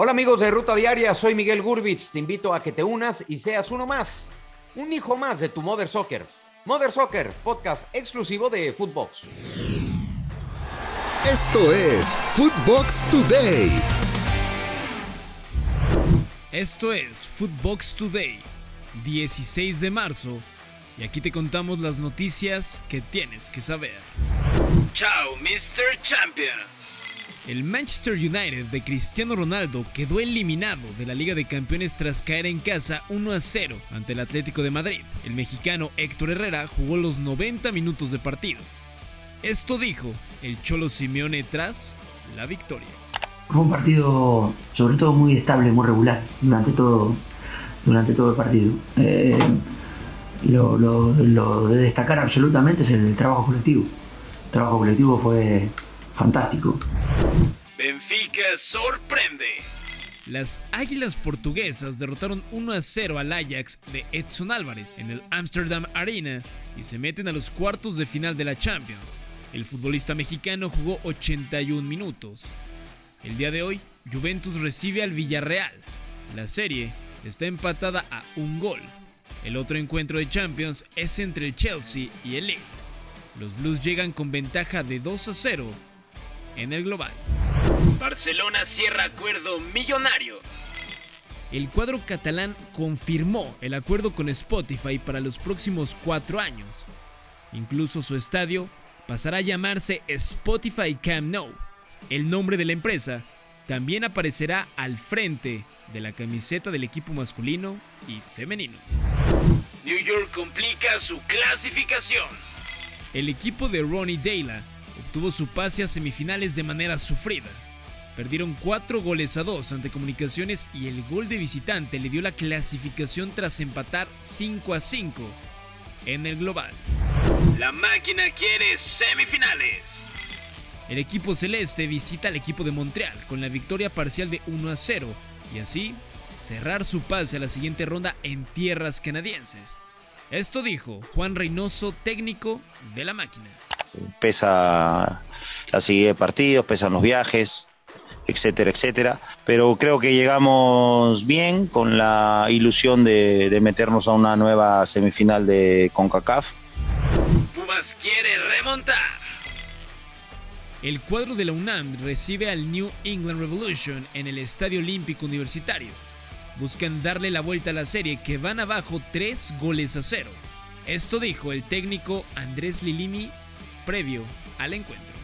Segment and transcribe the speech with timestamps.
[0.00, 2.10] Hola amigos de Ruta Diaria, soy Miguel Gurbitz.
[2.10, 4.28] Te invito a que te unas y seas uno más,
[4.76, 6.24] un hijo más de tu Mother Soccer.
[6.66, 9.24] Mother Soccer, podcast exclusivo de Footbox.
[11.28, 13.72] Esto es Footbox Today.
[16.52, 18.38] Esto es Footbox Today,
[19.02, 20.38] 16 de marzo,
[20.96, 23.98] y aquí te contamos las noticias que tienes que saber.
[24.94, 26.00] Chao, Mr.
[26.02, 26.97] Champion.
[27.48, 32.44] El Manchester United de Cristiano Ronaldo quedó eliminado de la Liga de Campeones tras caer
[32.44, 35.00] en casa 1 a 0 ante el Atlético de Madrid.
[35.24, 38.60] El mexicano Héctor Herrera jugó los 90 minutos de partido.
[39.42, 40.08] Esto dijo
[40.42, 41.96] el Cholo Simeone tras
[42.36, 42.86] la victoria.
[43.48, 47.14] Fue un partido sobre todo muy estable, muy regular durante todo,
[47.86, 48.74] durante todo el partido.
[48.98, 49.38] Eh,
[50.46, 53.84] lo, lo de destacar absolutamente es el trabajo colectivo.
[53.84, 55.66] El trabajo colectivo fue
[56.18, 56.78] fantástico.
[57.78, 59.46] Benfica sorprende.
[60.26, 65.86] Las Águilas Portuguesas derrotaron 1 a 0 al Ajax de Edson Álvarez en el Amsterdam
[65.94, 66.42] Arena
[66.76, 69.00] y se meten a los cuartos de final de la Champions.
[69.52, 72.42] El futbolista mexicano jugó 81 minutos.
[73.22, 73.80] El día de hoy,
[74.12, 75.72] Juventus recibe al Villarreal.
[76.34, 76.92] La serie
[77.24, 78.80] está empatada a un gol.
[79.44, 82.58] El otro encuentro de Champions es entre el Chelsea y el Lille.
[83.40, 85.87] Los Blues llegan con ventaja de 2 a 0
[86.58, 87.12] en el global.
[87.98, 90.38] Barcelona cierra acuerdo millonario.
[91.50, 96.84] El cuadro catalán confirmó el acuerdo con Spotify para los próximos cuatro años.
[97.52, 98.68] Incluso su estadio
[99.06, 101.54] pasará a llamarse Spotify Camp Nou.
[102.10, 103.24] El nombre de la empresa
[103.66, 108.76] también aparecerá al frente de la camiseta del equipo masculino y femenino.
[109.84, 112.28] New York complica su clasificación.
[113.14, 114.62] El equipo de Ronnie Dayla
[114.98, 117.48] obtuvo su pase a semifinales de manera sufrida.
[118.16, 122.32] Perdieron 4 goles a 2 ante Comunicaciones y el gol de visitante le dio la
[122.32, 125.22] clasificación tras empatar 5 a 5
[126.06, 126.72] en el global.
[127.58, 130.02] La máquina quiere semifinales.
[130.88, 134.76] El equipo celeste visita al equipo de Montreal con la victoria parcial de 1 a
[134.76, 135.14] 0
[135.54, 135.94] y así
[136.42, 139.78] cerrar su pase a la siguiente ronda en tierras canadienses.
[140.30, 142.60] Esto dijo Juan Reynoso, técnico
[142.94, 143.48] de la máquina
[144.18, 145.22] pesa
[145.70, 147.68] la seguida de partidos, pesan los viajes,
[148.26, 149.20] etcétera, etcétera.
[149.44, 155.90] Pero creo que llegamos bien con la ilusión de, meternos a una nueva semifinal de
[155.92, 156.52] CONCACAF.
[157.54, 158.98] Pumas quiere remontar.
[160.80, 165.90] El cuadro de la UNAM recibe al New England Revolution en el Estadio Olímpico Universitario.
[166.60, 170.30] Buscan darle la vuelta a la serie que van abajo tres goles a cero.
[170.86, 173.30] Esto dijo el técnico Andrés Lilimi
[173.88, 174.22] previo
[174.58, 175.14] al encuentro.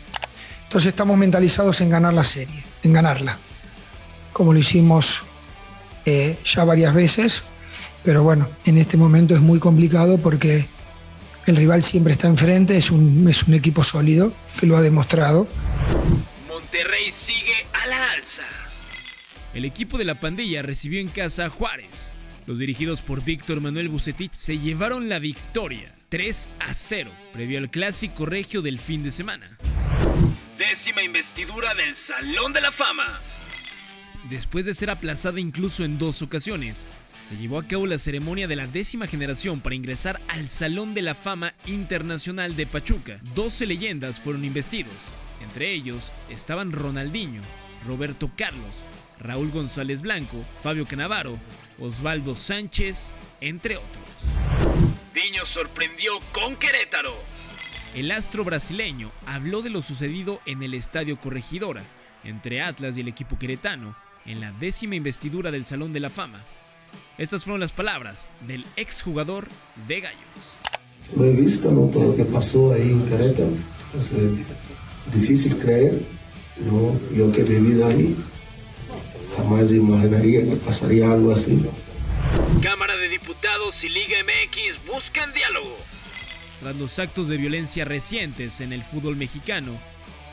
[0.62, 3.36] Entonces estamos mentalizados en ganar la serie, en ganarla,
[4.32, 5.22] como lo hicimos
[6.06, 7.42] eh, ya varias veces,
[8.04, 10.66] pero bueno, en este momento es muy complicado porque
[11.44, 15.47] el rival siempre está enfrente, es un, es un equipo sólido que lo ha demostrado.
[16.48, 18.44] Monterrey sigue a la alza.
[19.53, 22.12] El equipo de la pandilla recibió en casa a Juárez.
[22.47, 27.69] Los dirigidos por Víctor Manuel Bucetich se llevaron la victoria 3 a 0, previo al
[27.69, 29.48] clásico regio del fin de semana.
[30.56, 33.19] Décima investidura del Salón de la Fama.
[34.30, 36.86] Después de ser aplazada incluso en dos ocasiones,
[37.28, 41.03] se llevó a cabo la ceremonia de la décima generación para ingresar al Salón de
[41.03, 43.19] la Fama Internacional de Pachuca.
[43.34, 44.94] 12 leyendas fueron investidos.
[45.42, 47.42] Entre ellos estaban Ronaldinho,
[47.88, 48.84] Roberto Carlos,
[49.19, 51.41] Raúl González Blanco, Fabio Canavaro,
[51.80, 54.03] Osvaldo Sánchez, entre otros.
[55.14, 57.14] Viño sorprendió con Querétaro.
[57.94, 61.84] El astro brasileño habló de lo sucedido en el Estadio Corregidora,
[62.25, 63.94] entre Atlas y el equipo queretano,
[64.26, 66.42] en la décima investidura del Salón de la Fama.
[67.16, 69.47] Estas fueron las palabras del exjugador
[69.86, 70.19] de Gallos.
[71.14, 71.86] Lo he visto, ¿no?
[71.86, 73.53] todo lo que pasó ahí en Querétaro.
[74.00, 76.04] Es difícil creer,
[76.58, 76.98] ¿no?
[77.14, 78.16] yo que he vivido ahí,
[79.36, 81.65] jamás imaginaría que pasaría algo así.
[83.26, 85.78] Diputados y Liga MX buscan diálogo.
[86.60, 89.72] Tras los actos de violencia recientes en el fútbol mexicano,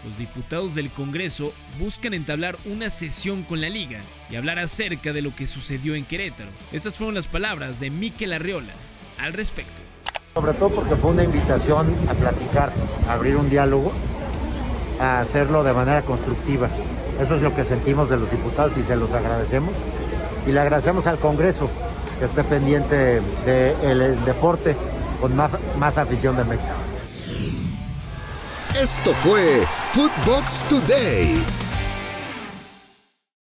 [0.03, 5.21] los diputados del Congreso buscan entablar una sesión con la liga y hablar acerca de
[5.21, 6.49] lo que sucedió en Querétaro.
[6.73, 8.73] Estas fueron las palabras de Miquel Arriola
[9.19, 9.81] al respecto.
[10.33, 12.73] Sobre todo porque fue una invitación a platicar,
[13.07, 13.93] a abrir un diálogo,
[14.99, 16.69] a hacerlo de manera constructiva.
[17.21, 19.77] Eso es lo que sentimos de los diputados y se los agradecemos.
[20.45, 21.69] Y le agradecemos al Congreso
[22.21, 24.77] que esté pendiente del deporte
[25.19, 26.69] con más, más afición de México.
[28.79, 31.60] Esto fue Footbox Today.